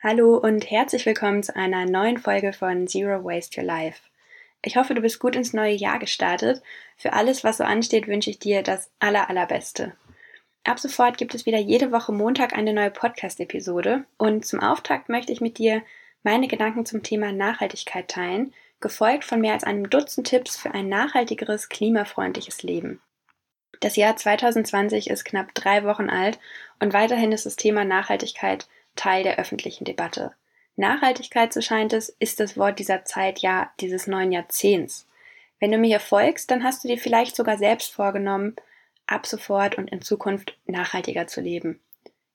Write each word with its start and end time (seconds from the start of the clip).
Hallo 0.00 0.36
und 0.36 0.70
herzlich 0.70 1.06
willkommen 1.06 1.42
zu 1.42 1.56
einer 1.56 1.84
neuen 1.84 2.18
Folge 2.18 2.52
von 2.52 2.86
Zero 2.86 3.24
Waste 3.24 3.60
Your 3.60 3.66
Life. 3.66 4.00
Ich 4.62 4.76
hoffe, 4.76 4.94
du 4.94 5.00
bist 5.00 5.18
gut 5.18 5.34
ins 5.34 5.52
neue 5.52 5.72
Jahr 5.72 5.98
gestartet. 5.98 6.62
Für 6.96 7.14
alles, 7.14 7.42
was 7.42 7.56
so 7.56 7.64
ansteht, 7.64 8.06
wünsche 8.06 8.30
ich 8.30 8.38
dir 8.38 8.62
das 8.62 8.92
aller, 9.00 9.28
allerbeste. 9.28 9.96
Ab 10.62 10.78
sofort 10.78 11.18
gibt 11.18 11.34
es 11.34 11.46
wieder 11.46 11.58
jede 11.58 11.90
Woche 11.90 12.12
Montag 12.12 12.52
eine 12.52 12.72
neue 12.72 12.92
Podcast-Episode 12.92 14.04
und 14.18 14.46
zum 14.46 14.60
Auftakt 14.60 15.08
möchte 15.08 15.32
ich 15.32 15.40
mit 15.40 15.58
dir 15.58 15.82
meine 16.22 16.46
Gedanken 16.46 16.86
zum 16.86 17.02
Thema 17.02 17.32
Nachhaltigkeit 17.32 18.06
teilen, 18.06 18.54
gefolgt 18.78 19.24
von 19.24 19.40
mehr 19.40 19.54
als 19.54 19.64
einem 19.64 19.90
Dutzend 19.90 20.28
Tipps 20.28 20.56
für 20.56 20.70
ein 20.70 20.88
nachhaltigeres, 20.88 21.70
klimafreundliches 21.70 22.62
Leben. 22.62 23.00
Das 23.80 23.96
Jahr 23.96 24.14
2020 24.14 25.10
ist 25.10 25.24
knapp 25.24 25.54
drei 25.54 25.82
Wochen 25.82 26.08
alt 26.08 26.38
und 26.78 26.92
weiterhin 26.92 27.32
ist 27.32 27.46
das 27.46 27.56
Thema 27.56 27.84
Nachhaltigkeit 27.84 28.68
Teil 28.98 29.22
der 29.22 29.38
öffentlichen 29.38 29.84
Debatte. 29.84 30.32
Nachhaltigkeit, 30.76 31.52
so 31.52 31.60
scheint 31.60 31.92
es, 31.92 32.08
ist 32.08 32.40
das 32.40 32.56
Wort 32.56 32.78
dieser 32.78 33.04
Zeit, 33.04 33.38
ja, 33.40 33.70
dieses 33.80 34.06
neuen 34.06 34.32
Jahrzehnts. 34.32 35.06
Wenn 35.60 35.72
du 35.72 35.78
mir 35.78 35.88
hier 35.88 36.00
folgst, 36.00 36.50
dann 36.50 36.62
hast 36.62 36.84
du 36.84 36.88
dir 36.88 36.98
vielleicht 36.98 37.34
sogar 37.34 37.58
selbst 37.58 37.92
vorgenommen, 37.92 38.54
ab 39.06 39.26
sofort 39.26 39.76
und 39.76 39.90
in 39.90 40.02
Zukunft 40.02 40.56
nachhaltiger 40.66 41.26
zu 41.26 41.40
leben. 41.40 41.80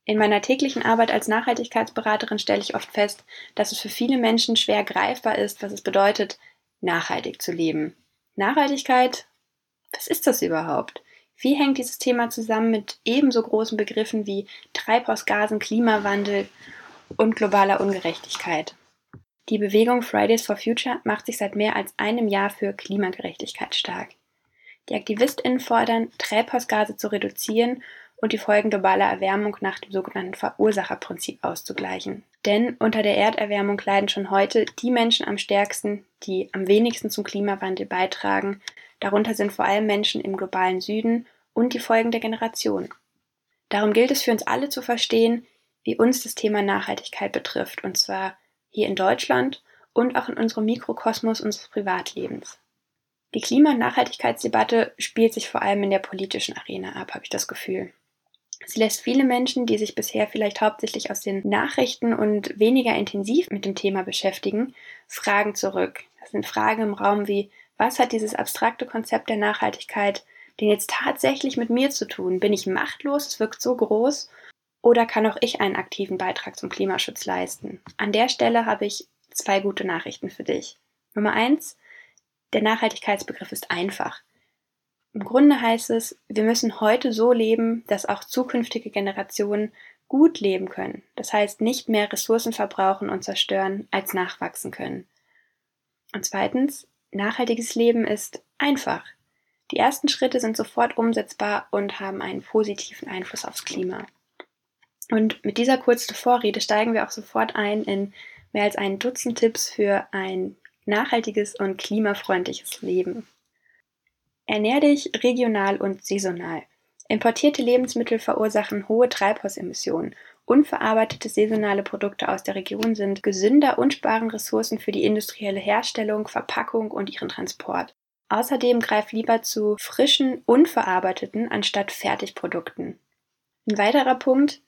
In 0.05 0.17
meiner 0.17 0.41
täglichen 0.41 0.83
Arbeit 0.83 1.11
als 1.11 1.27
Nachhaltigkeitsberaterin 1.27 2.39
stelle 2.39 2.61
ich 2.61 2.75
oft 2.75 2.91
fest, 2.91 3.23
dass 3.55 3.71
es 3.71 3.79
für 3.79 3.89
viele 3.89 4.17
Menschen 4.17 4.57
schwer 4.57 4.83
greifbar 4.83 5.37
ist, 5.37 5.63
was 5.63 5.71
es 5.71 5.81
bedeutet, 5.81 6.39
nachhaltig 6.81 7.41
zu 7.41 7.51
leben. 7.51 7.95
Nachhaltigkeit, 8.35 9.27
was 9.93 10.07
ist 10.07 10.27
das 10.27 10.41
überhaupt? 10.41 11.02
Wie 11.37 11.55
hängt 11.55 11.77
dieses 11.77 11.97
Thema 11.97 12.29
zusammen 12.29 12.71
mit 12.71 12.99
ebenso 13.05 13.41
großen 13.41 13.77
Begriffen 13.77 14.25
wie 14.25 14.47
Treibhausgasen, 14.73 15.59
Klimawandel 15.59 16.47
und 17.17 17.35
globaler 17.35 17.81
Ungerechtigkeit? 17.81 18.75
Die 19.49 19.57
Bewegung 19.57 20.01
Fridays 20.01 20.45
for 20.45 20.55
Future 20.55 21.01
macht 21.03 21.25
sich 21.25 21.37
seit 21.37 21.55
mehr 21.55 21.75
als 21.75 21.93
einem 21.97 22.27
Jahr 22.27 22.49
für 22.49 22.71
Klimagerechtigkeit 22.71 23.75
stark. 23.75 24.09
Die 24.89 24.95
AktivistInnen 24.95 25.59
fordern, 25.59 26.11
Treibhausgase 26.17 26.95
zu 26.95 27.11
reduzieren 27.11 27.83
und 28.23 28.31
die 28.31 28.37
Folgen 28.37 28.69
globaler 28.69 29.05
Erwärmung 29.05 29.57
nach 29.59 29.79
dem 29.79 29.91
sogenannten 29.91 30.33
Verursacherprinzip 30.33 31.39
auszugleichen. 31.43 32.23
Denn 32.45 32.75
unter 32.79 33.03
der 33.03 33.17
Erderwärmung 33.17 33.81
leiden 33.83 34.07
schon 34.07 34.31
heute 34.31 34.65
die 34.79 34.91
Menschen 34.91 35.27
am 35.27 35.37
stärksten, 35.37 36.05
die 36.23 36.49
am 36.53 36.67
wenigsten 36.67 37.09
zum 37.09 37.25
Klimawandel 37.25 37.85
beitragen. 37.85 38.61
Darunter 39.03 39.33
sind 39.33 39.51
vor 39.51 39.65
allem 39.65 39.85
Menschen 39.85 40.21
im 40.21 40.37
globalen 40.37 40.79
Süden 40.79 41.27
und 41.51 41.73
die 41.73 41.79
folgende 41.79 42.21
Generation. 42.21 42.87
Darum 43.67 43.91
gilt 43.91 44.11
es 44.11 44.23
für 44.23 44.31
uns 44.31 44.47
alle 44.47 44.69
zu 44.69 44.81
verstehen, 44.81 45.45
wie 45.83 45.97
uns 45.97 46.23
das 46.23 46.35
Thema 46.35 46.61
Nachhaltigkeit 46.61 47.33
betrifft, 47.33 47.83
und 47.83 47.97
zwar 47.97 48.37
hier 48.69 48.87
in 48.87 48.95
Deutschland 48.95 49.61
und 49.91 50.15
auch 50.15 50.29
in 50.29 50.37
unserem 50.37 50.63
Mikrokosmos 50.63 51.41
unseres 51.41 51.67
Privatlebens. 51.67 52.59
Die 53.33 53.41
Klima- 53.41 53.71
und 53.71 53.79
Nachhaltigkeitsdebatte 53.79 54.93
spielt 54.97 55.33
sich 55.33 55.49
vor 55.49 55.61
allem 55.61 55.83
in 55.83 55.89
der 55.89 55.99
politischen 55.99 56.55
Arena 56.55 56.93
ab, 56.93 57.13
habe 57.13 57.25
ich 57.25 57.29
das 57.29 57.49
Gefühl. 57.49 57.91
Sie 58.65 58.79
lässt 58.79 59.01
viele 59.01 59.25
Menschen, 59.25 59.65
die 59.65 59.77
sich 59.77 59.95
bisher 59.95 60.27
vielleicht 60.27 60.61
hauptsächlich 60.61 61.11
aus 61.11 61.19
den 61.19 61.45
Nachrichten 61.45 62.13
und 62.13 62.57
weniger 62.57 62.95
intensiv 62.95 63.49
mit 63.49 63.65
dem 63.65 63.75
Thema 63.75 64.03
beschäftigen, 64.03 64.73
Fragen 65.07 65.55
zurück. 65.55 66.05
Das 66.21 66.31
sind 66.31 66.45
Fragen 66.45 66.83
im 66.83 66.93
Raum 66.93 67.27
wie, 67.27 67.51
was 67.83 67.99
hat 67.99 68.13
dieses 68.13 68.33
abstrakte 68.33 68.85
Konzept 68.85 69.29
der 69.29 69.35
Nachhaltigkeit 69.35 70.23
denn 70.59 70.69
jetzt 70.69 70.89
tatsächlich 70.89 71.57
mit 71.57 71.69
mir 71.69 71.89
zu 71.89 72.07
tun? 72.07 72.39
Bin 72.39 72.53
ich 72.53 72.65
machtlos? 72.65 73.27
Es 73.27 73.39
wirkt 73.41 73.61
so 73.61 73.75
groß. 73.75 74.29
Oder 74.81 75.05
kann 75.05 75.25
auch 75.25 75.35
ich 75.41 75.59
einen 75.59 75.75
aktiven 75.75 76.17
Beitrag 76.17 76.55
zum 76.55 76.69
Klimaschutz 76.69 77.25
leisten? 77.25 77.81
An 77.97 78.13
der 78.13 78.29
Stelle 78.29 78.65
habe 78.65 78.85
ich 78.85 79.09
zwei 79.31 79.59
gute 79.59 79.85
Nachrichten 79.85 80.29
für 80.29 80.43
dich. 80.43 80.77
Nummer 81.13 81.33
eins, 81.33 81.77
der 82.53 82.61
Nachhaltigkeitsbegriff 82.61 83.51
ist 83.51 83.69
einfach. 83.69 84.21
Im 85.11 85.25
Grunde 85.25 85.59
heißt 85.59 85.89
es, 85.89 86.17
wir 86.29 86.43
müssen 86.43 86.79
heute 86.79 87.11
so 87.11 87.33
leben, 87.33 87.83
dass 87.87 88.05
auch 88.05 88.23
zukünftige 88.23 88.91
Generationen 88.91 89.73
gut 90.07 90.39
leben 90.39 90.69
können. 90.69 91.03
Das 91.15 91.33
heißt, 91.33 91.59
nicht 91.59 91.89
mehr 91.89 92.09
Ressourcen 92.11 92.53
verbrauchen 92.53 93.09
und 93.09 93.25
zerstören, 93.25 93.89
als 93.91 94.13
nachwachsen 94.13 94.71
können. 94.71 95.05
Und 96.15 96.25
zweitens, 96.25 96.87
nachhaltiges 97.15 97.75
Leben 97.75 98.05
ist 98.05 98.41
einfach. 98.57 99.03
Die 99.71 99.77
ersten 99.77 100.07
Schritte 100.07 100.39
sind 100.39 100.57
sofort 100.57 100.97
umsetzbar 100.97 101.67
und 101.71 101.99
haben 101.99 102.21
einen 102.21 102.41
positiven 102.41 103.07
Einfluss 103.07 103.45
aufs 103.45 103.65
Klima. 103.65 104.05
Und 105.11 105.43
mit 105.43 105.57
dieser 105.57 105.77
kurzen 105.77 106.15
Vorrede 106.15 106.61
steigen 106.61 106.93
wir 106.93 107.05
auch 107.05 107.11
sofort 107.11 107.55
ein 107.55 107.83
in 107.83 108.13
mehr 108.51 108.63
als 108.63 108.75
ein 108.75 108.99
Dutzend 108.99 109.39
Tipps 109.39 109.69
für 109.69 110.07
ein 110.11 110.55
nachhaltiges 110.85 111.55
und 111.55 111.77
klimafreundliches 111.77 112.81
Leben. 112.81 113.27
Ernähr 114.45 114.79
dich 114.79 115.11
regional 115.23 115.77
und 115.77 116.05
saisonal. 116.05 116.63
Importierte 117.07 117.61
Lebensmittel 117.61 118.19
verursachen 118.19 118.87
hohe 118.87 119.09
Treibhausemissionen. 119.09 120.15
Unverarbeitete 120.45 121.29
saisonale 121.29 121.83
Produkte 121.83 122.27
aus 122.27 122.43
der 122.43 122.55
Region 122.55 122.95
sind 122.95 123.23
gesünder 123.23 123.79
und 123.79 123.93
sparen 123.93 124.29
Ressourcen 124.29 124.77
für 124.77 124.91
die 124.91 125.03
industrielle 125.03 125.59
Herstellung, 125.59 126.27
Verpackung 126.27 126.91
und 126.91 127.09
ihren 127.09 127.29
Transport. 127.29 127.95
Außerdem 128.29 128.79
greif 128.79 129.11
lieber 129.11 129.41
zu 129.41 129.77
frischen, 129.79 130.41
unverarbeiteten 130.45 131.49
anstatt 131.49 131.91
Fertigprodukten. 131.91 132.99
Ein 133.69 133.77
weiterer 133.77 134.15
Punkt, 134.15 134.61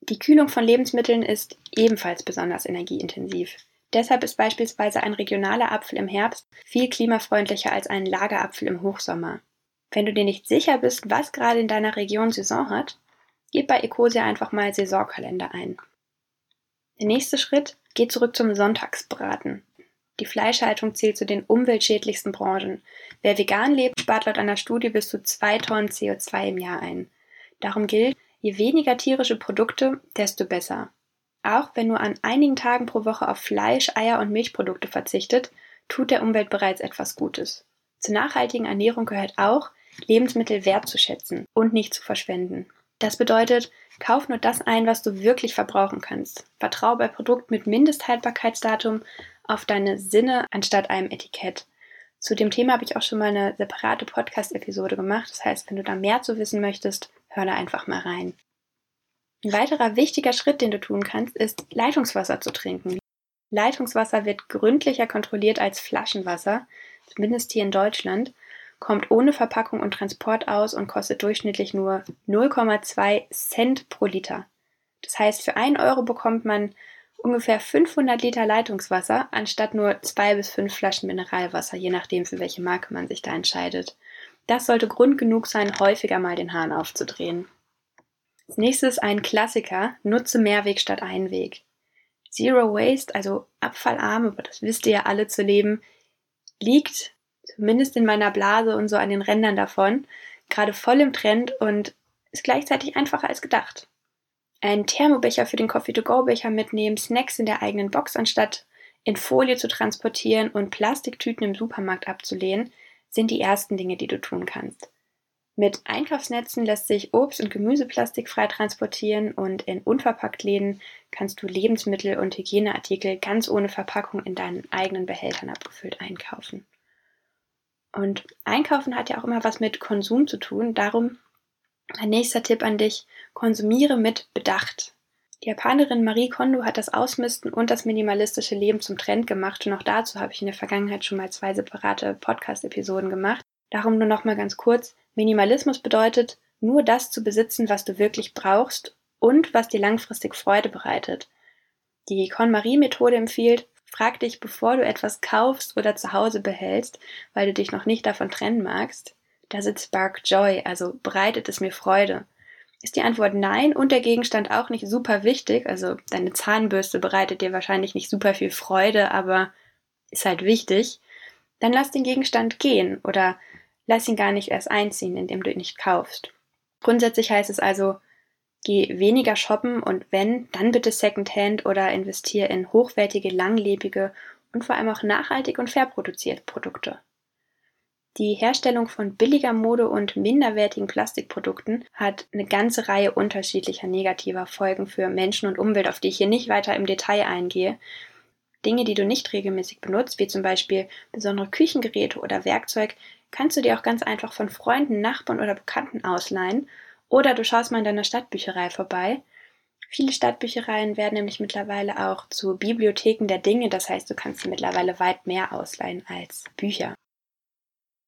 die 0.00 0.18
Kühlung 0.18 0.48
von 0.48 0.64
Lebensmitteln 0.64 1.22
ist 1.22 1.56
ebenfalls 1.74 2.22
besonders 2.22 2.66
energieintensiv. 2.66 3.56
Deshalb 3.94 4.24
ist 4.24 4.36
beispielsweise 4.36 5.02
ein 5.02 5.14
regionaler 5.14 5.72
Apfel 5.72 5.98
im 5.98 6.08
Herbst 6.08 6.48
viel 6.66 6.90
klimafreundlicher 6.90 7.72
als 7.72 7.86
ein 7.86 8.04
Lagerapfel 8.04 8.68
im 8.68 8.82
Hochsommer. 8.82 9.40
Wenn 9.90 10.04
du 10.04 10.12
dir 10.12 10.24
nicht 10.24 10.46
sicher 10.46 10.78
bist, 10.78 11.08
was 11.08 11.32
gerade 11.32 11.60
in 11.60 11.68
deiner 11.68 11.96
Region 11.96 12.32
Saison 12.32 12.68
hat, 12.68 12.98
gib 13.54 13.68
bei 13.68 13.78
Ecosia 13.80 14.24
einfach 14.24 14.52
mal 14.52 14.74
Saisonkalender 14.74 15.54
ein. 15.54 15.78
Der 17.00 17.06
nächste 17.06 17.38
Schritt 17.38 17.76
geht 17.94 18.12
zurück 18.12 18.36
zum 18.36 18.54
Sonntagsbraten. 18.54 19.62
Die 20.20 20.26
Fleischhaltung 20.26 20.94
zählt 20.94 21.16
zu 21.16 21.24
den 21.24 21.44
umweltschädlichsten 21.44 22.32
Branchen. 22.32 22.82
Wer 23.22 23.38
vegan 23.38 23.72
lebt, 23.74 24.00
spart 24.00 24.26
laut 24.26 24.38
einer 24.38 24.56
Studie 24.56 24.90
bis 24.90 25.08
zu 25.08 25.22
zwei 25.22 25.58
Tonnen 25.58 25.88
CO2 25.88 26.48
im 26.48 26.58
Jahr 26.58 26.80
ein. 26.82 27.08
Darum 27.60 27.86
gilt, 27.86 28.16
je 28.42 28.58
weniger 28.58 28.96
tierische 28.96 29.36
Produkte, 29.36 30.00
desto 30.16 30.44
besser. 30.44 30.90
Auch 31.44 31.70
wenn 31.74 31.88
nur 31.88 32.00
an 32.00 32.14
einigen 32.22 32.56
Tagen 32.56 32.86
pro 32.86 33.04
Woche 33.04 33.28
auf 33.28 33.38
Fleisch, 33.38 33.90
Eier 33.94 34.18
und 34.18 34.30
Milchprodukte 34.30 34.88
verzichtet, 34.88 35.52
tut 35.88 36.10
der 36.10 36.22
Umwelt 36.22 36.50
bereits 36.50 36.80
etwas 36.80 37.14
Gutes. 37.14 37.64
Zur 38.00 38.14
nachhaltigen 38.14 38.66
Ernährung 38.66 39.06
gehört 39.06 39.34
auch, 39.36 39.70
Lebensmittel 40.06 40.64
wertzuschätzen 40.64 41.46
und 41.54 41.72
nicht 41.72 41.94
zu 41.94 42.02
verschwenden. 42.02 42.66
Das 43.04 43.18
bedeutet, 43.18 43.70
kauf 44.00 44.30
nur 44.30 44.38
das 44.38 44.62
ein, 44.62 44.86
was 44.86 45.02
du 45.02 45.20
wirklich 45.20 45.54
verbrauchen 45.54 46.00
kannst. 46.00 46.46
Vertraue 46.58 46.96
bei 46.96 47.06
Produkten 47.06 47.52
mit 47.52 47.66
Mindesthaltbarkeitsdatum 47.66 49.02
auf 49.42 49.66
deine 49.66 49.98
Sinne 49.98 50.46
anstatt 50.50 50.88
einem 50.88 51.10
Etikett. 51.10 51.66
Zu 52.18 52.34
dem 52.34 52.50
Thema 52.50 52.72
habe 52.72 52.84
ich 52.84 52.96
auch 52.96 53.02
schon 53.02 53.18
mal 53.18 53.28
eine 53.28 53.56
separate 53.58 54.06
Podcast-Episode 54.06 54.96
gemacht. 54.96 55.28
Das 55.30 55.44
heißt, 55.44 55.68
wenn 55.68 55.76
du 55.76 55.82
da 55.82 55.96
mehr 55.96 56.22
zu 56.22 56.38
wissen 56.38 56.62
möchtest, 56.62 57.12
hör 57.28 57.44
da 57.44 57.52
einfach 57.52 57.86
mal 57.86 57.98
rein. 57.98 58.32
Ein 59.44 59.52
weiterer 59.52 59.96
wichtiger 59.96 60.32
Schritt, 60.32 60.62
den 60.62 60.70
du 60.70 60.80
tun 60.80 61.04
kannst, 61.04 61.36
ist 61.36 61.66
Leitungswasser 61.74 62.40
zu 62.40 62.54
trinken. 62.54 62.98
Leitungswasser 63.50 64.24
wird 64.24 64.48
gründlicher 64.48 65.06
kontrolliert 65.06 65.58
als 65.58 65.78
Flaschenwasser, 65.78 66.66
zumindest 67.14 67.52
hier 67.52 67.64
in 67.64 67.70
Deutschland, 67.70 68.32
kommt 68.78 69.10
ohne 69.10 69.32
Verpackung 69.32 69.80
und 69.80 69.92
Transport 69.92 70.48
aus 70.48 70.74
und 70.74 70.86
kostet 70.86 71.22
durchschnittlich 71.22 71.74
nur 71.74 72.04
0,2 72.28 73.30
Cent 73.30 73.88
pro 73.88 74.06
Liter. 74.06 74.46
Das 75.02 75.18
heißt, 75.18 75.42
für 75.42 75.56
1 75.56 75.78
Euro 75.78 76.02
bekommt 76.02 76.44
man 76.44 76.74
ungefähr 77.24 77.58
500 77.58 78.22
Liter 78.22 78.44
Leitungswasser 78.44 79.28
anstatt 79.30 79.74
nur 79.74 80.00
zwei 80.02 80.34
bis 80.34 80.50
fünf 80.50 80.74
Flaschen 80.74 81.06
Mineralwasser, 81.06 81.76
je 81.76 81.90
nachdem, 81.90 82.26
für 82.26 82.38
welche 82.38 82.62
Marke 82.62 82.92
man 82.92 83.08
sich 83.08 83.22
da 83.22 83.34
entscheidet. 83.34 83.96
Das 84.46 84.66
sollte 84.66 84.88
Grund 84.88 85.16
genug 85.16 85.46
sein, 85.46 85.78
häufiger 85.78 86.18
mal 86.18 86.36
den 86.36 86.52
Hahn 86.52 86.72
aufzudrehen. 86.72 87.48
Als 88.46 88.58
nächstes 88.58 88.98
ein 88.98 89.22
Klassiker, 89.22 89.96
nutze 90.02 90.38
Mehrweg 90.38 90.80
statt 90.80 91.02
Einweg. 91.02 91.62
Zero 92.30 92.74
Waste, 92.74 93.14
also 93.14 93.46
abfallarm, 93.60 94.26
aber 94.26 94.42
das 94.42 94.60
wisst 94.60 94.86
ihr 94.86 94.92
ja 94.92 95.02
alle 95.04 95.26
zu 95.26 95.42
leben, 95.42 95.80
liegt 96.60 97.13
zumindest 97.44 97.96
in 97.96 98.04
meiner 98.06 98.30
Blase 98.30 98.76
und 98.76 98.88
so 98.88 98.96
an 98.96 99.10
den 99.10 99.22
Rändern 99.22 99.56
davon, 99.56 100.06
gerade 100.48 100.72
voll 100.72 101.00
im 101.00 101.12
Trend 101.12 101.52
und 101.60 101.94
ist 102.32 102.44
gleichzeitig 102.44 102.96
einfacher 102.96 103.28
als 103.28 103.42
gedacht 103.42 103.88
einen 104.64 104.86
Thermobecher 104.86 105.44
für 105.44 105.56
den 105.56 105.68
Coffee-to-go-Becher 105.68 106.50
mitnehmen, 106.50 106.96
Snacks 106.96 107.38
in 107.38 107.44
der 107.44 107.60
eigenen 107.60 107.90
Box 107.90 108.16
anstatt 108.16 108.64
in 109.04 109.16
Folie 109.16 109.56
zu 109.56 109.68
transportieren 109.68 110.48
und 110.48 110.70
Plastiktüten 110.70 111.46
im 111.46 111.54
Supermarkt 111.54 112.08
abzulehnen, 112.08 112.72
sind 113.10 113.30
die 113.30 113.42
ersten 113.42 113.76
Dinge, 113.76 113.98
die 113.98 114.06
du 114.06 114.18
tun 114.18 114.46
kannst. 114.46 114.90
Mit 115.56 115.82
Einkaufsnetzen 115.84 116.64
lässt 116.64 116.88
sich 116.88 117.12
Obst 117.12 117.40
und 117.40 117.50
Gemüse 117.50 117.86
plastikfrei 117.86 118.46
transportieren 118.46 119.32
und 119.32 119.62
in 119.62 119.82
Unverpacktläden 119.82 120.80
kannst 121.10 121.42
du 121.42 121.46
Lebensmittel 121.46 122.18
und 122.18 122.36
Hygieneartikel 122.36 123.18
ganz 123.18 123.48
ohne 123.50 123.68
Verpackung 123.68 124.22
in 124.24 124.34
deinen 124.34 124.66
eigenen 124.72 125.04
Behältern 125.04 125.50
abgefüllt 125.50 126.00
einkaufen. 126.00 126.66
Und 127.94 128.26
Einkaufen 128.44 128.96
hat 128.96 129.08
ja 129.08 129.18
auch 129.18 129.24
immer 129.24 129.44
was 129.44 129.60
mit 129.60 129.80
Konsum 129.80 130.26
zu 130.26 130.36
tun. 130.36 130.74
Darum 130.74 131.18
mein 131.98 132.10
nächster 132.10 132.42
Tipp 132.42 132.62
an 132.62 132.78
dich, 132.78 133.06
konsumiere 133.34 133.96
mit 133.96 134.28
Bedacht. 134.34 134.94
Die 135.42 135.48
Japanerin 135.48 136.04
Marie 136.04 136.28
Kondo 136.28 136.64
hat 136.64 136.78
das 136.78 136.88
Ausmisten 136.88 137.52
und 137.52 137.70
das 137.70 137.84
minimalistische 137.84 138.54
Leben 138.54 138.80
zum 138.80 138.96
Trend 138.96 139.26
gemacht 139.26 139.66
und 139.66 139.74
auch 139.74 139.82
dazu 139.82 140.18
habe 140.18 140.32
ich 140.32 140.40
in 140.40 140.46
der 140.46 140.54
Vergangenheit 140.54 141.04
schon 141.04 141.18
mal 141.18 141.30
zwei 141.30 141.52
separate 141.52 142.14
Podcast-Episoden 142.14 143.10
gemacht. 143.10 143.44
Darum 143.70 143.98
nur 143.98 144.08
noch 144.08 144.24
mal 144.24 144.36
ganz 144.36 144.56
kurz. 144.56 144.96
Minimalismus 145.14 145.80
bedeutet, 145.80 146.38
nur 146.60 146.82
das 146.82 147.10
zu 147.10 147.22
besitzen, 147.22 147.68
was 147.68 147.84
du 147.84 147.98
wirklich 147.98 148.32
brauchst 148.32 148.96
und 149.18 149.52
was 149.52 149.68
dir 149.68 149.80
langfristig 149.80 150.34
Freude 150.34 150.70
bereitet. 150.70 151.28
Die 152.08 152.28
KonMari-Methode 152.28 153.16
empfiehlt, 153.16 153.68
frag 153.94 154.18
dich, 154.18 154.40
bevor 154.40 154.76
du 154.76 154.84
etwas 154.84 155.20
kaufst 155.20 155.76
oder 155.76 155.94
zu 155.94 156.12
Hause 156.12 156.40
behältst, 156.40 156.98
weil 157.32 157.46
du 157.46 157.54
dich 157.54 157.70
noch 157.70 157.86
nicht 157.86 158.04
davon 158.06 158.28
trennen 158.28 158.62
magst, 158.62 159.14
does 159.50 159.66
it 159.66 159.80
spark 159.80 160.22
joy, 160.24 160.62
also 160.64 160.98
bereitet 161.02 161.48
es 161.48 161.60
mir 161.60 161.70
Freude? 161.70 162.26
Ist 162.82 162.96
die 162.96 163.02
Antwort 163.02 163.34
nein 163.34 163.74
und 163.74 163.92
der 163.92 164.00
Gegenstand 164.00 164.50
auch 164.50 164.68
nicht 164.68 164.86
super 164.88 165.22
wichtig, 165.22 165.66
also 165.66 165.96
deine 166.10 166.32
Zahnbürste 166.32 166.98
bereitet 166.98 167.40
dir 167.40 167.52
wahrscheinlich 167.52 167.94
nicht 167.94 168.10
super 168.10 168.34
viel 168.34 168.50
Freude, 168.50 169.12
aber 169.12 169.52
ist 170.10 170.26
halt 170.26 170.42
wichtig, 170.42 171.00
dann 171.60 171.72
lass 171.72 171.92
den 171.92 172.02
Gegenstand 172.02 172.58
gehen 172.58 172.98
oder 173.04 173.38
lass 173.86 174.08
ihn 174.08 174.16
gar 174.16 174.32
nicht 174.32 174.48
erst 174.48 174.70
einziehen, 174.70 175.16
indem 175.16 175.42
du 175.42 175.52
ihn 175.52 175.58
nicht 175.58 175.78
kaufst. 175.78 176.32
Grundsätzlich 176.82 177.30
heißt 177.30 177.48
es 177.48 177.60
also, 177.60 177.96
geh 178.64 178.98
weniger 178.98 179.36
shoppen 179.36 179.82
und 179.82 180.06
wenn, 180.10 180.48
dann 180.52 180.72
bitte 180.72 180.90
Secondhand 180.90 181.66
oder 181.66 181.92
investier 181.92 182.50
in 182.50 182.72
hochwertige, 182.72 183.28
langlebige 183.28 184.12
und 184.52 184.64
vor 184.64 184.74
allem 184.74 184.88
auch 184.88 185.02
nachhaltig 185.02 185.58
und 185.58 185.70
fair 185.70 185.86
produzierte 185.86 186.42
Produkte. 186.44 186.98
Die 188.16 188.34
Herstellung 188.34 188.86
von 188.88 189.16
billiger 189.16 189.52
Mode 189.52 189.88
und 189.88 190.14
minderwertigen 190.14 190.86
Plastikprodukten 190.86 191.84
hat 191.92 192.28
eine 192.32 192.44
ganze 192.44 192.86
Reihe 192.88 193.10
unterschiedlicher 193.10 193.88
negativer 193.88 194.46
Folgen 194.46 194.86
für 194.86 195.08
Menschen 195.08 195.48
und 195.48 195.58
Umwelt, 195.58 195.88
auf 195.88 195.98
die 195.98 196.08
ich 196.08 196.18
hier 196.18 196.28
nicht 196.28 196.48
weiter 196.48 196.76
im 196.76 196.86
Detail 196.86 197.26
eingehe. 197.26 197.76
Dinge, 198.64 198.84
die 198.84 198.94
du 198.94 199.04
nicht 199.04 199.32
regelmäßig 199.32 199.80
benutzt, 199.80 200.20
wie 200.20 200.28
zum 200.28 200.42
Beispiel 200.42 200.88
besondere 201.10 201.48
Küchengeräte 201.48 202.20
oder 202.20 202.44
Werkzeug, 202.44 202.94
kannst 203.32 203.56
du 203.56 203.62
dir 203.62 203.76
auch 203.76 203.82
ganz 203.82 204.04
einfach 204.04 204.32
von 204.32 204.48
Freunden, 204.48 205.00
Nachbarn 205.00 205.40
oder 205.40 205.56
Bekannten 205.56 206.04
ausleihen 206.04 206.68
oder 207.08 207.34
du 207.34 207.44
schaust 207.44 207.70
mal 207.70 207.78
in 207.78 207.84
deiner 207.84 208.04
Stadtbücherei 208.04 208.70
vorbei. 208.70 209.22
Viele 209.88 210.12
Stadtbüchereien 210.12 210.96
werden 210.96 211.14
nämlich 211.14 211.40
mittlerweile 211.40 212.08
auch 212.10 212.28
zu 212.28 212.56
Bibliotheken 212.56 213.26
der 213.26 213.38
Dinge, 213.38 213.68
das 213.68 213.88
heißt, 213.88 214.10
du 214.10 214.14
kannst 214.14 214.46
mittlerweile 214.46 214.98
weit 214.98 215.26
mehr 215.26 215.52
ausleihen 215.52 216.04
als 216.08 216.44
Bücher. 216.56 216.94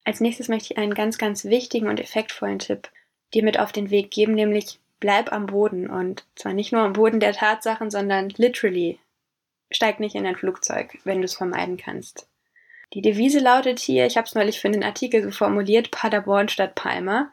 Als 0.05 0.21
nächstes 0.21 0.49
möchte 0.49 0.73
ich 0.73 0.79
einen 0.79 0.95
ganz, 0.95 1.19
ganz 1.19 1.45
wichtigen 1.45 1.89
und 1.89 2.01
effektvollen 2.01 2.59
Tipp 2.59 2.89
dir 3.35 3.43
mit 3.43 3.59
auf 3.59 3.73
den 3.73 3.91
Weg 3.91 4.11
geben, 4.11 4.35
nämlich 4.35 4.79
bleib 5.01 5.33
am 5.33 5.47
Boden 5.47 5.91
und 5.91 6.25
zwar 6.37 6.53
nicht 6.53 6.73
nur 6.73 6.83
am 6.83 6.93
Boden 6.93 7.21
der 7.21 7.33
Tatsachen, 7.33 7.91
sondern 7.91 8.31
literally. 8.31 8.99
Steig 9.71 9.99
nicht 9.99 10.15
in 10.15 10.27
ein 10.27 10.37
Flugzeug, 10.37 10.99
wenn 11.05 11.19
du 11.19 11.25
es 11.25 11.35
vermeiden 11.35 11.77
kannst. 11.77 12.29
Die 12.95 13.03
Devise 13.03 13.41
lautet 13.41 13.81
hier, 13.81 14.07
ich 14.07 14.17
habe 14.17 14.27
es 14.27 14.35
neulich 14.35 14.61
für 14.61 14.71
den 14.71 14.85
Artikel 14.85 15.23
so 15.23 15.33
formuliert, 15.33 15.91
Paderborn 15.91 16.49
statt 16.49 16.77
Palma. 16.77 17.33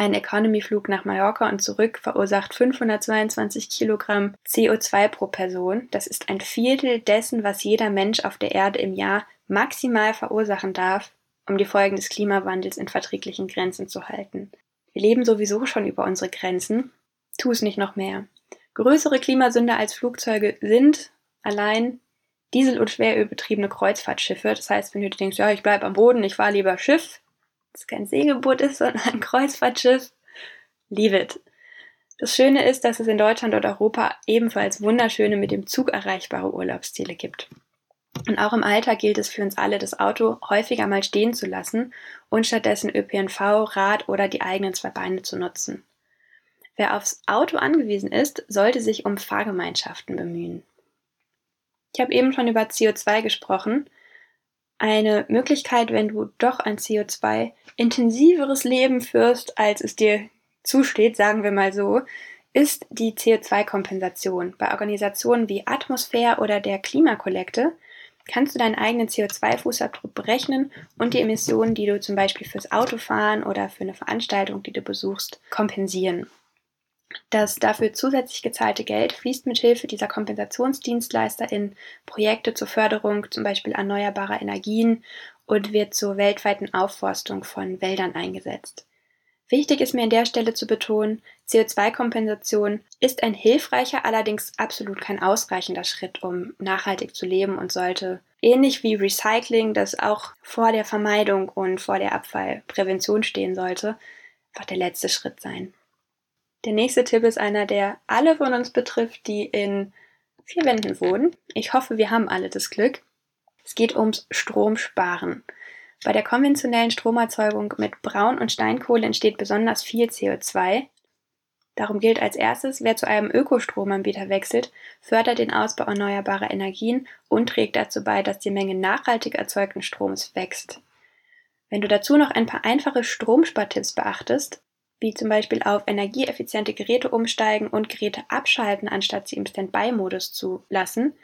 Ein 0.00 0.14
Economy-Flug 0.14 0.88
nach 0.88 1.04
Mallorca 1.04 1.48
und 1.48 1.60
zurück 1.60 1.98
verursacht 1.98 2.54
522 2.54 3.68
Kilogramm 3.68 4.34
CO2 4.46 5.08
pro 5.08 5.26
Person. 5.26 5.88
Das 5.90 6.06
ist 6.06 6.28
ein 6.28 6.40
Viertel 6.40 7.00
dessen, 7.00 7.42
was 7.42 7.64
jeder 7.64 7.90
Mensch 7.90 8.20
auf 8.20 8.38
der 8.38 8.52
Erde 8.52 8.78
im 8.78 8.94
Jahr 8.94 9.26
maximal 9.48 10.14
verursachen 10.14 10.72
darf, 10.72 11.10
um 11.48 11.58
die 11.58 11.64
Folgen 11.64 11.96
des 11.96 12.10
Klimawandels 12.10 12.76
in 12.76 12.86
verträglichen 12.86 13.48
Grenzen 13.48 13.88
zu 13.88 14.08
halten. 14.08 14.52
Wir 14.92 15.02
leben 15.02 15.24
sowieso 15.24 15.66
schon 15.66 15.84
über 15.84 16.04
unsere 16.04 16.30
Grenzen. 16.30 16.92
Tu 17.36 17.50
es 17.50 17.60
nicht 17.60 17.76
noch 17.76 17.96
mehr. 17.96 18.28
Größere 18.74 19.18
Klimasünder 19.18 19.78
als 19.78 19.94
Flugzeuge 19.94 20.58
sind 20.60 21.10
allein 21.42 21.98
Diesel- 22.54 22.78
und 22.78 22.90
schwerölbetriebene 22.90 23.68
Kreuzfahrtschiffe. 23.68 24.54
Das 24.54 24.70
heißt, 24.70 24.94
wenn 24.94 25.02
du 25.02 25.10
denkst, 25.10 25.38
ja, 25.38 25.50
ich 25.50 25.64
bleibe 25.64 25.86
am 25.86 25.94
Boden, 25.94 26.22
ich 26.22 26.36
fahre 26.36 26.52
lieber 26.52 26.78
Schiff, 26.78 27.20
das 27.78 27.86
kein 27.86 28.06
Segelboot 28.06 28.60
ist, 28.60 28.78
sondern 28.78 29.02
ein 29.02 29.20
Kreuzfahrtschiff, 29.20 30.12
leave 30.90 31.18
it. 31.18 31.40
Das 32.18 32.34
Schöne 32.34 32.68
ist, 32.68 32.84
dass 32.84 32.98
es 32.98 33.06
in 33.06 33.18
Deutschland 33.18 33.54
und 33.54 33.64
Europa 33.64 34.16
ebenfalls 34.26 34.82
wunderschöne 34.82 35.36
mit 35.36 35.52
dem 35.52 35.66
Zug 35.66 35.90
erreichbare 35.90 36.52
Urlaubsziele 36.52 37.14
gibt. 37.14 37.48
Und 38.26 38.38
auch 38.38 38.52
im 38.52 38.64
Alltag 38.64 38.98
gilt 38.98 39.18
es 39.18 39.28
für 39.28 39.42
uns 39.42 39.56
alle, 39.56 39.78
das 39.78 40.00
Auto 40.00 40.38
häufiger 40.48 40.88
mal 40.88 41.04
stehen 41.04 41.34
zu 41.34 41.46
lassen 41.46 41.94
und 42.28 42.46
stattdessen 42.46 42.90
ÖPNV, 42.90 43.40
Rad 43.40 44.08
oder 44.08 44.26
die 44.26 44.40
eigenen 44.40 44.74
zwei 44.74 44.90
Beine 44.90 45.22
zu 45.22 45.38
nutzen. 45.38 45.84
Wer 46.74 46.96
aufs 46.96 47.22
Auto 47.26 47.56
angewiesen 47.58 48.10
ist, 48.10 48.44
sollte 48.48 48.80
sich 48.80 49.04
um 49.04 49.18
Fahrgemeinschaften 49.18 50.16
bemühen. 50.16 50.64
Ich 51.94 52.00
habe 52.00 52.12
eben 52.12 52.32
schon 52.32 52.48
über 52.48 52.62
CO2 52.62 53.22
gesprochen. 53.22 53.88
Eine 54.78 55.26
Möglichkeit, 55.28 55.92
wenn 55.92 56.08
du 56.08 56.30
doch 56.38 56.60
ein 56.60 56.78
CO2 56.78 57.52
intensiveres 57.76 58.64
Leben 58.64 59.00
führst, 59.00 59.58
als 59.58 59.80
es 59.80 59.96
dir 59.96 60.28
zusteht, 60.62 61.16
sagen 61.16 61.42
wir 61.42 61.50
mal 61.50 61.72
so, 61.72 62.02
ist 62.52 62.86
die 62.90 63.12
CO2-Kompensation. 63.12 64.54
Bei 64.56 64.70
Organisationen 64.70 65.48
wie 65.48 65.66
Atmosphäre 65.66 66.40
oder 66.40 66.60
der 66.60 66.78
Klimakollekte 66.78 67.72
kannst 68.30 68.54
du 68.54 68.58
deinen 68.58 68.74
eigenen 68.74 69.08
CO2-Fußabdruck 69.08 70.12
berechnen 70.14 70.70
und 70.98 71.14
die 71.14 71.20
Emissionen, 71.20 71.74
die 71.74 71.86
du 71.86 71.98
zum 71.98 72.14
Beispiel 72.14 72.46
fürs 72.46 72.70
Autofahren 72.70 73.42
oder 73.42 73.68
für 73.68 73.82
eine 73.82 73.94
Veranstaltung, 73.94 74.62
die 74.62 74.72
du 74.72 74.82
besuchst, 74.82 75.40
kompensieren. 75.50 76.26
Das 77.30 77.56
dafür 77.56 77.92
zusätzlich 77.92 78.42
gezahlte 78.42 78.84
Geld 78.84 79.12
fließt 79.12 79.46
mit 79.46 79.58
Hilfe 79.58 79.86
dieser 79.86 80.08
Kompensationsdienstleister 80.08 81.50
in 81.50 81.74
Projekte 82.04 82.54
zur 82.54 82.68
Förderung 82.68 83.30
zum 83.30 83.44
Beispiel 83.44 83.72
erneuerbarer 83.72 84.42
Energien 84.42 85.04
und 85.46 85.72
wird 85.72 85.94
zur 85.94 86.16
weltweiten 86.16 86.72
Aufforstung 86.74 87.44
von 87.44 87.80
Wäldern 87.80 88.14
eingesetzt. 88.14 88.86
Wichtig 89.50 89.80
ist 89.80 89.94
mir 89.94 90.02
an 90.02 90.10
der 90.10 90.26
Stelle 90.26 90.52
zu 90.52 90.66
betonen, 90.66 91.22
CO2-Kompensation 91.48 92.80
ist 93.00 93.22
ein 93.22 93.32
hilfreicher, 93.32 94.04
allerdings 94.04 94.52
absolut 94.58 95.00
kein 95.00 95.22
ausreichender 95.22 95.84
Schritt, 95.84 96.22
um 96.22 96.54
nachhaltig 96.58 97.14
zu 97.14 97.24
leben 97.24 97.56
und 97.56 97.72
sollte, 97.72 98.20
ähnlich 98.42 98.82
wie 98.82 98.94
Recycling, 98.94 99.72
das 99.72 99.98
auch 99.98 100.34
vor 100.42 100.72
der 100.72 100.84
Vermeidung 100.84 101.48
und 101.48 101.80
vor 101.80 101.98
der 101.98 102.12
Abfallprävention 102.12 103.22
stehen 103.22 103.54
sollte, 103.54 103.98
einfach 104.52 104.66
der 104.66 104.76
letzte 104.76 105.08
Schritt 105.08 105.40
sein. 105.40 105.72
Der 106.64 106.72
nächste 106.72 107.04
Tipp 107.04 107.22
ist 107.24 107.38
einer, 107.38 107.66
der 107.66 107.98
alle 108.06 108.36
von 108.36 108.52
uns 108.52 108.70
betrifft, 108.70 109.26
die 109.26 109.44
in 109.44 109.92
vier 110.44 110.64
Wänden 110.64 111.00
wohnen. 111.00 111.36
Ich 111.54 111.72
hoffe, 111.72 111.98
wir 111.98 112.10
haben 112.10 112.28
alle 112.28 112.48
das 112.48 112.70
Glück. 112.70 113.02
Es 113.64 113.74
geht 113.74 113.94
ums 113.94 114.26
Stromsparen. 114.30 115.44
Bei 116.04 116.12
der 116.12 116.22
konventionellen 116.22 116.90
Stromerzeugung 116.90 117.74
mit 117.76 118.00
Braun- 118.02 118.38
und 118.38 118.52
Steinkohle 118.52 119.06
entsteht 119.06 119.36
besonders 119.36 119.82
viel 119.82 120.08
CO2. 120.08 120.86
Darum 121.74 122.00
gilt 122.00 122.20
als 122.20 122.34
erstes, 122.34 122.82
wer 122.82 122.96
zu 122.96 123.06
einem 123.06 123.30
Ökostromanbieter 123.30 124.28
wechselt, 124.28 124.72
fördert 125.00 125.38
den 125.38 125.52
Ausbau 125.52 125.84
erneuerbarer 125.84 126.50
Energien 126.50 127.06
und 127.28 127.50
trägt 127.50 127.76
dazu 127.76 128.02
bei, 128.02 128.22
dass 128.22 128.40
die 128.40 128.50
Menge 128.50 128.74
nachhaltig 128.74 129.36
erzeugten 129.36 129.82
Stroms 129.82 130.34
wächst. 130.34 130.80
Wenn 131.70 131.80
du 131.80 131.88
dazu 131.88 132.16
noch 132.16 132.30
ein 132.30 132.46
paar 132.46 132.64
einfache 132.64 133.04
Stromspartipps 133.04 133.92
beachtest, 133.92 134.62
wie 135.00 135.14
zum 135.14 135.28
Beispiel 135.28 135.62
auf 135.62 135.82
energieeffiziente 135.86 136.74
Geräte 136.74 137.10
umsteigen 137.10 137.68
und 137.68 137.88
Geräte 137.88 138.22
abschalten, 138.28 138.88
anstatt 138.88 139.28
sie 139.28 139.36
im 139.36 139.46
Standby-Modus 139.46 140.32
zu 140.32 140.64
lassen, 140.68 141.14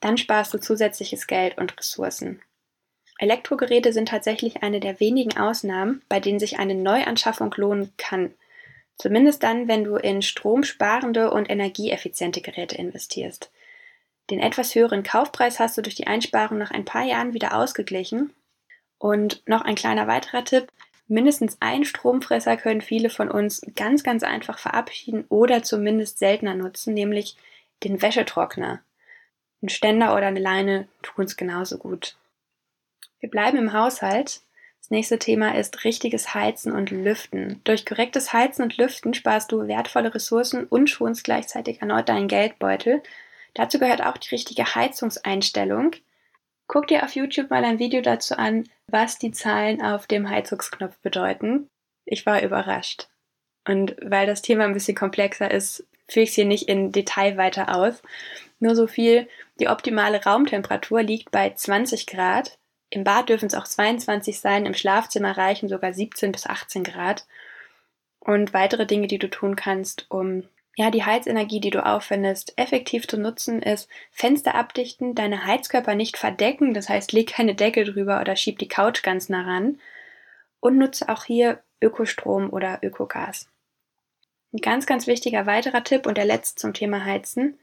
dann 0.00 0.18
sparst 0.18 0.54
du 0.54 0.58
zusätzliches 0.58 1.26
Geld 1.26 1.58
und 1.58 1.76
Ressourcen. 1.78 2.40
Elektrogeräte 3.18 3.92
sind 3.92 4.08
tatsächlich 4.08 4.62
eine 4.62 4.80
der 4.80 5.00
wenigen 5.00 5.36
Ausnahmen, 5.38 6.02
bei 6.08 6.20
denen 6.20 6.38
sich 6.38 6.58
eine 6.58 6.74
Neuanschaffung 6.74 7.52
lohnen 7.56 7.92
kann. 7.96 8.34
Zumindest 8.98 9.42
dann, 9.42 9.68
wenn 9.68 9.84
du 9.84 9.96
in 9.96 10.22
stromsparende 10.22 11.30
und 11.30 11.50
energieeffiziente 11.50 12.40
Geräte 12.40 12.76
investierst. 12.76 13.50
Den 14.30 14.40
etwas 14.40 14.74
höheren 14.74 15.02
Kaufpreis 15.02 15.60
hast 15.60 15.78
du 15.78 15.82
durch 15.82 15.94
die 15.94 16.06
Einsparung 16.06 16.58
nach 16.58 16.70
ein 16.70 16.84
paar 16.84 17.04
Jahren 17.04 17.32
wieder 17.32 17.56
ausgeglichen. 17.56 18.32
Und 18.98 19.42
noch 19.46 19.62
ein 19.62 19.74
kleiner 19.74 20.06
weiterer 20.06 20.44
Tipp, 20.44 20.72
Mindestens 21.08 21.56
ein 21.60 21.84
Stromfresser 21.84 22.56
können 22.56 22.80
viele 22.80 23.10
von 23.10 23.30
uns 23.30 23.62
ganz, 23.76 24.02
ganz 24.02 24.24
einfach 24.24 24.58
verabschieden 24.58 25.24
oder 25.28 25.62
zumindest 25.62 26.18
seltener 26.18 26.54
nutzen, 26.54 26.94
nämlich 26.94 27.36
den 27.84 28.02
Wäschetrockner. 28.02 28.82
Ein 29.62 29.68
Ständer 29.68 30.14
oder 30.16 30.26
eine 30.26 30.40
Leine 30.40 30.88
tun 31.02 31.24
es 31.24 31.36
genauso 31.36 31.78
gut. 31.78 32.16
Wir 33.20 33.30
bleiben 33.30 33.56
im 33.56 33.72
Haushalt. 33.72 34.40
Das 34.80 34.90
nächste 34.90 35.18
Thema 35.18 35.56
ist 35.56 35.84
richtiges 35.84 36.34
Heizen 36.34 36.72
und 36.72 36.90
Lüften. 36.90 37.60
Durch 37.64 37.86
korrektes 37.86 38.32
Heizen 38.32 38.62
und 38.62 38.76
Lüften 38.76 39.14
sparst 39.14 39.50
du 39.50 39.66
wertvolle 39.66 40.14
Ressourcen 40.14 40.64
und 40.64 40.90
schonst 40.90 41.24
gleichzeitig 41.24 41.80
erneut 41.80 42.08
deinen 42.08 42.28
Geldbeutel. 42.28 43.02
Dazu 43.54 43.78
gehört 43.78 44.04
auch 44.04 44.16
die 44.18 44.28
richtige 44.28 44.74
Heizungseinstellung. 44.74 45.92
Guck 46.68 46.88
dir 46.88 47.04
auf 47.04 47.14
YouTube 47.14 47.50
mal 47.50 47.64
ein 47.64 47.78
Video 47.78 48.00
dazu 48.00 48.36
an, 48.36 48.68
was 48.88 49.18
die 49.18 49.30
Zahlen 49.30 49.82
auf 49.82 50.06
dem 50.06 50.28
Heizungsknopf 50.28 50.98
bedeuten. 50.98 51.68
Ich 52.04 52.26
war 52.26 52.42
überrascht. 52.42 53.08
Und 53.66 53.96
weil 54.02 54.26
das 54.26 54.42
Thema 54.42 54.64
ein 54.64 54.72
bisschen 54.72 54.96
komplexer 54.96 55.50
ist, 55.50 55.86
führe 56.08 56.24
ich 56.24 56.30
es 56.30 56.34
hier 56.34 56.44
nicht 56.44 56.68
in 56.68 56.92
Detail 56.92 57.36
weiter 57.36 57.74
aus. 57.76 58.02
Nur 58.58 58.74
so 58.74 58.86
viel, 58.86 59.28
die 59.60 59.68
optimale 59.68 60.24
Raumtemperatur 60.24 61.02
liegt 61.02 61.30
bei 61.30 61.50
20 61.50 62.06
Grad. 62.06 62.58
Im 62.90 63.04
Bad 63.04 63.28
dürfen 63.28 63.46
es 63.46 63.54
auch 63.54 63.66
22 63.66 64.38
sein, 64.40 64.66
im 64.66 64.74
Schlafzimmer 64.74 65.36
reichen 65.36 65.68
sogar 65.68 65.92
17 65.92 66.32
bis 66.32 66.46
18 66.46 66.84
Grad. 66.84 67.26
Und 68.20 68.54
weitere 68.54 68.86
Dinge, 68.86 69.08
die 69.08 69.18
du 69.18 69.28
tun 69.28 69.56
kannst, 69.56 70.06
um 70.08 70.44
ja, 70.78 70.90
die 70.90 71.04
Heizenergie, 71.04 71.60
die 71.60 71.70
du 71.70 71.84
aufwendest, 71.84 72.52
effektiv 72.56 73.08
zu 73.08 73.16
nutzen, 73.16 73.62
ist 73.62 73.88
Fenster 74.10 74.54
abdichten, 74.54 75.14
deine 75.14 75.46
Heizkörper 75.46 75.94
nicht 75.94 76.18
verdecken, 76.18 76.74
das 76.74 76.90
heißt, 76.90 77.12
leg 77.12 77.32
keine 77.32 77.54
Decke 77.54 77.84
drüber 77.84 78.20
oder 78.20 78.36
schieb 78.36 78.58
die 78.58 78.68
Couch 78.68 79.02
ganz 79.02 79.30
nah 79.30 79.42
ran 79.42 79.80
und 80.60 80.76
nutze 80.76 81.08
auch 81.08 81.24
hier 81.24 81.62
Ökostrom 81.80 82.50
oder 82.50 82.80
Ökogas. 82.82 83.48
Ein 84.52 84.60
ganz, 84.60 84.84
ganz 84.86 85.06
wichtiger 85.06 85.46
weiterer 85.46 85.82
Tipp 85.82 86.06
und 86.06 86.18
der 86.18 86.26
letzte 86.26 86.60
zum 86.60 86.74
Thema 86.74 87.06
Heizen. 87.06 87.58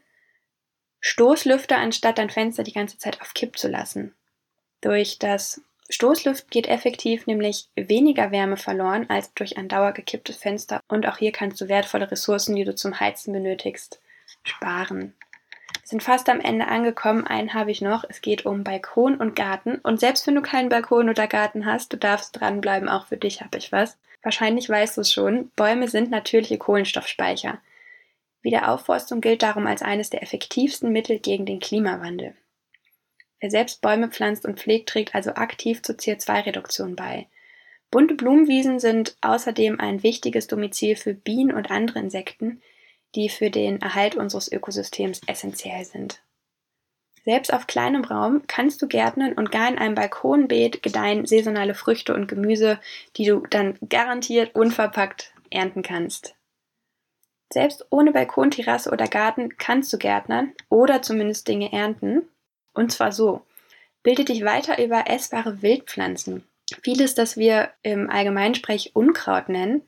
Stoßlüfter 0.98 1.78
anstatt 1.78 2.18
dein 2.18 2.30
Fenster 2.30 2.64
die 2.64 2.72
ganze 2.72 2.98
Zeit 2.98 3.20
auf 3.20 3.32
Kipp 3.32 3.58
zu 3.58 3.68
lassen. 3.68 4.12
Durch 4.80 5.20
das 5.20 5.62
Stoßlüft 5.90 6.50
geht 6.50 6.66
effektiv 6.66 7.26
nämlich 7.26 7.68
weniger 7.76 8.30
Wärme 8.30 8.56
verloren 8.56 9.08
als 9.10 9.34
durch 9.34 9.58
ein 9.58 9.68
dauergekipptes 9.68 10.36
Fenster 10.36 10.80
und 10.88 11.06
auch 11.06 11.18
hier 11.18 11.30
kannst 11.30 11.60
du 11.60 11.68
wertvolle 11.68 12.10
Ressourcen, 12.10 12.56
die 12.56 12.64
du 12.64 12.74
zum 12.74 13.00
Heizen 13.00 13.32
benötigst, 13.32 14.00
sparen. 14.42 15.14
Wir 15.84 15.88
sind 15.88 16.02
fast 16.02 16.30
am 16.30 16.40
Ende 16.40 16.68
angekommen. 16.68 17.26
Einen 17.26 17.52
habe 17.52 17.70
ich 17.70 17.82
noch. 17.82 18.04
Es 18.08 18.22
geht 18.22 18.46
um 18.46 18.64
Balkon 18.64 19.16
und 19.16 19.36
Garten. 19.36 19.76
Und 19.82 20.00
selbst 20.00 20.26
wenn 20.26 20.34
du 20.34 20.40
keinen 20.40 20.70
Balkon 20.70 21.10
oder 21.10 21.26
Garten 21.26 21.66
hast, 21.66 21.92
du 21.92 21.98
darfst 21.98 22.40
dranbleiben. 22.40 22.88
Auch 22.88 23.06
für 23.08 23.18
dich 23.18 23.42
habe 23.42 23.58
ich 23.58 23.70
was. 23.70 23.98
Wahrscheinlich 24.22 24.68
weißt 24.70 24.96
du 24.96 25.02
es 25.02 25.12
schon. 25.12 25.50
Bäume 25.56 25.88
sind 25.88 26.10
natürliche 26.10 26.56
Kohlenstoffspeicher. 26.56 27.58
Wiederaufforstung 28.40 29.20
gilt 29.20 29.42
darum 29.42 29.66
als 29.66 29.82
eines 29.82 30.08
der 30.08 30.22
effektivsten 30.22 30.90
Mittel 30.90 31.18
gegen 31.18 31.44
den 31.44 31.60
Klimawandel. 31.60 32.34
Wer 33.44 33.50
selbst 33.50 33.82
Bäume 33.82 34.08
pflanzt 34.08 34.46
und 34.46 34.58
pflegt, 34.58 34.88
trägt 34.88 35.14
also 35.14 35.34
aktiv 35.34 35.82
zur 35.82 35.96
CO2-Reduktion 35.96 36.96
bei. 36.96 37.26
Bunte 37.90 38.14
Blumenwiesen 38.14 38.80
sind 38.80 39.18
außerdem 39.20 39.80
ein 39.80 40.02
wichtiges 40.02 40.46
Domizil 40.46 40.96
für 40.96 41.12
Bienen 41.12 41.52
und 41.52 41.70
andere 41.70 41.98
Insekten, 41.98 42.62
die 43.14 43.28
für 43.28 43.50
den 43.50 43.82
Erhalt 43.82 44.14
unseres 44.14 44.50
Ökosystems 44.50 45.20
essentiell 45.26 45.84
sind. 45.84 46.22
Selbst 47.26 47.52
auf 47.52 47.66
kleinem 47.66 48.04
Raum 48.04 48.44
kannst 48.46 48.80
du 48.80 48.88
gärtnern 48.88 49.34
und 49.34 49.52
gar 49.52 49.68
in 49.68 49.76
einem 49.76 49.94
Balkonbeet 49.94 50.82
gedeihen 50.82 51.26
saisonale 51.26 51.74
Früchte 51.74 52.14
und 52.14 52.28
Gemüse, 52.28 52.80
die 53.18 53.26
du 53.26 53.40
dann 53.50 53.76
garantiert 53.90 54.54
unverpackt 54.54 55.34
ernten 55.50 55.82
kannst. 55.82 56.34
Selbst 57.52 57.84
ohne 57.90 58.12
Balkonterrasse 58.12 58.90
oder 58.90 59.06
Garten 59.06 59.58
kannst 59.58 59.92
du 59.92 59.98
gärtnern 59.98 60.54
oder 60.70 61.02
zumindest 61.02 61.46
Dinge 61.46 61.70
ernten 61.74 62.26
und 62.74 62.92
zwar 62.92 63.12
so. 63.12 63.42
Bilde 64.02 64.24
dich 64.24 64.44
weiter 64.44 64.82
über 64.84 65.04
essbare 65.08 65.62
Wildpflanzen. 65.62 66.44
Vieles, 66.82 67.14
das 67.14 67.36
wir 67.36 67.70
im 67.82 68.10
Allgemeinsprech 68.10 68.90
Unkraut 68.94 69.48
nennen, 69.48 69.82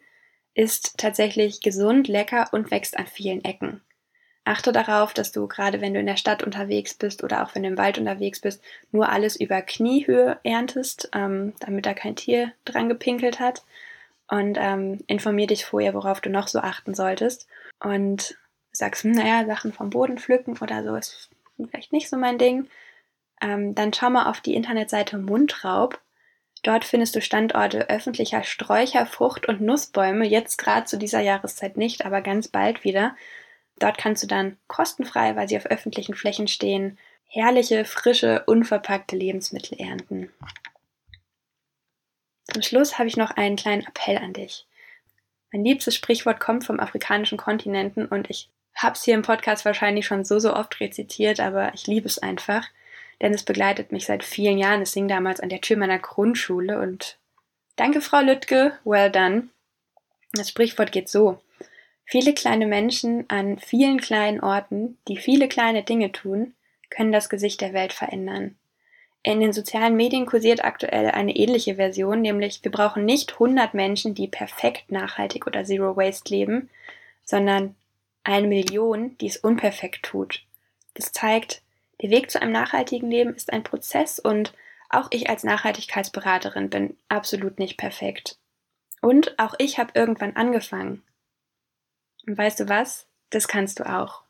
ist 0.54 0.96
tatsächlich 0.96 1.60
gesund, 1.60 2.08
lecker 2.08 2.48
und 2.52 2.70
wächst 2.70 2.98
an 2.98 3.06
vielen 3.06 3.44
Ecken. 3.44 3.82
Achte 4.44 4.72
darauf, 4.72 5.12
dass 5.12 5.32
du 5.32 5.48
gerade 5.48 5.80
wenn 5.80 5.92
du 5.92 6.00
in 6.00 6.06
der 6.06 6.16
Stadt 6.16 6.42
unterwegs 6.42 6.94
bist 6.94 7.24
oder 7.24 7.44
auch 7.44 7.54
wenn 7.54 7.64
du 7.64 7.68
im 7.68 7.78
Wald 7.78 7.98
unterwegs 7.98 8.40
bist, 8.40 8.62
nur 8.92 9.08
alles 9.10 9.34
über 9.38 9.60
Kniehöhe 9.60 10.38
erntest, 10.44 11.10
ähm, 11.12 11.52
damit 11.58 11.84
da 11.84 11.94
kein 11.94 12.16
Tier 12.16 12.52
dran 12.64 12.88
gepinkelt 12.88 13.40
hat. 13.40 13.64
Und 14.28 14.56
ähm, 14.60 15.00
informier 15.08 15.46
dich 15.46 15.64
vorher, 15.64 15.94
worauf 15.94 16.20
du 16.20 16.30
noch 16.30 16.48
so 16.48 16.60
achten 16.60 16.94
solltest. 16.94 17.48
Und 17.80 18.38
sagst, 18.72 19.04
hm, 19.04 19.12
naja, 19.12 19.46
Sachen 19.46 19.72
vom 19.72 19.90
Boden 19.90 20.18
pflücken 20.18 20.56
oder 20.58 20.84
so 20.84 20.94
ist 20.94 21.30
vielleicht 21.56 21.92
nicht 21.92 22.08
so 22.08 22.16
mein 22.16 22.38
Ding, 22.38 22.68
ähm, 23.40 23.74
dann 23.74 23.92
schau 23.92 24.10
mal 24.10 24.30
auf 24.30 24.40
die 24.40 24.54
Internetseite 24.54 25.18
Mundraub. 25.18 26.00
Dort 26.62 26.84
findest 26.84 27.14
du 27.14 27.20
Standorte 27.20 27.88
öffentlicher 27.90 28.42
Sträucher, 28.42 29.06
Frucht- 29.06 29.46
und 29.48 29.60
Nussbäume, 29.60 30.26
jetzt 30.26 30.58
gerade 30.58 30.86
zu 30.86 30.98
dieser 30.98 31.20
Jahreszeit 31.20 31.76
nicht, 31.76 32.04
aber 32.04 32.22
ganz 32.22 32.48
bald 32.48 32.82
wieder. 32.84 33.14
Dort 33.78 33.98
kannst 33.98 34.22
du 34.22 34.26
dann 34.26 34.56
kostenfrei, 34.66 35.36
weil 35.36 35.48
sie 35.48 35.56
auf 35.56 35.66
öffentlichen 35.66 36.14
Flächen 36.14 36.48
stehen, 36.48 36.98
herrliche, 37.28 37.84
frische, 37.84 38.44
unverpackte 38.46 39.16
Lebensmittel 39.16 39.78
ernten. 39.78 40.30
Zum 42.44 42.62
Schluss 42.62 42.98
habe 42.98 43.08
ich 43.08 43.16
noch 43.16 43.32
einen 43.32 43.56
kleinen 43.56 43.86
Appell 43.86 44.16
an 44.18 44.32
dich. 44.32 44.66
Mein 45.52 45.64
liebstes 45.64 45.94
Sprichwort 45.94 46.40
kommt 46.40 46.64
vom 46.64 46.80
afrikanischen 46.80 47.38
Kontinenten 47.38 48.06
und 48.06 48.30
ich 48.30 48.50
hab's 48.76 49.04
hier 49.04 49.14
im 49.14 49.22
Podcast 49.22 49.64
wahrscheinlich 49.64 50.06
schon 50.06 50.24
so, 50.24 50.38
so 50.38 50.54
oft 50.54 50.80
rezitiert, 50.80 51.40
aber 51.40 51.72
ich 51.74 51.86
liebe 51.86 52.06
es 52.06 52.18
einfach, 52.18 52.68
denn 53.20 53.32
es 53.32 53.42
begleitet 53.42 53.90
mich 53.90 54.06
seit 54.06 54.22
vielen 54.22 54.58
Jahren. 54.58 54.82
Es 54.82 54.94
hing 54.94 55.08
damals 55.08 55.40
an 55.40 55.48
der 55.48 55.62
Tür 55.62 55.78
meiner 55.78 55.98
Grundschule 55.98 56.78
und 56.78 57.18
danke, 57.76 58.00
Frau 58.00 58.20
Lüttke, 58.20 58.78
well 58.84 59.10
done. 59.10 59.48
Das 60.32 60.50
Sprichwort 60.50 60.92
geht 60.92 61.08
so. 61.08 61.40
Viele 62.04 62.34
kleine 62.34 62.66
Menschen 62.66 63.24
an 63.28 63.58
vielen 63.58 64.00
kleinen 64.00 64.40
Orten, 64.40 64.98
die 65.08 65.16
viele 65.16 65.48
kleine 65.48 65.82
Dinge 65.82 66.12
tun, 66.12 66.54
können 66.90 67.10
das 67.10 67.28
Gesicht 67.28 67.60
der 67.60 67.72
Welt 67.72 67.92
verändern. 67.92 68.56
In 69.22 69.40
den 69.40 69.52
sozialen 69.52 69.96
Medien 69.96 70.24
kursiert 70.24 70.64
aktuell 70.64 71.10
eine 71.10 71.34
ähnliche 71.34 71.74
Version, 71.74 72.20
nämlich 72.20 72.62
wir 72.62 72.70
brauchen 72.70 73.04
nicht 73.04 73.32
100 73.32 73.74
Menschen, 73.74 74.14
die 74.14 74.28
perfekt 74.28 74.92
nachhaltig 74.92 75.48
oder 75.48 75.64
Zero 75.64 75.96
Waste 75.96 76.32
leben, 76.32 76.70
sondern 77.24 77.74
eine 78.26 78.48
Million, 78.48 79.16
die 79.18 79.28
es 79.28 79.36
unperfekt 79.36 80.04
tut. 80.04 80.44
Das 80.94 81.12
zeigt, 81.12 81.62
der 82.02 82.10
Weg 82.10 82.30
zu 82.30 82.42
einem 82.42 82.52
nachhaltigen 82.52 83.10
Leben 83.10 83.34
ist 83.34 83.52
ein 83.52 83.62
Prozess 83.62 84.18
und 84.18 84.52
auch 84.90 85.08
ich 85.10 85.30
als 85.30 85.44
Nachhaltigkeitsberaterin 85.44 86.68
bin 86.68 86.96
absolut 87.08 87.58
nicht 87.58 87.76
perfekt. 87.76 88.38
Und 89.00 89.38
auch 89.38 89.54
ich 89.58 89.78
habe 89.78 89.92
irgendwann 89.94 90.34
angefangen. 90.34 91.02
Und 92.26 92.36
weißt 92.36 92.60
du 92.60 92.68
was? 92.68 93.06
Das 93.30 93.46
kannst 93.46 93.78
du 93.78 93.88
auch. 93.88 94.25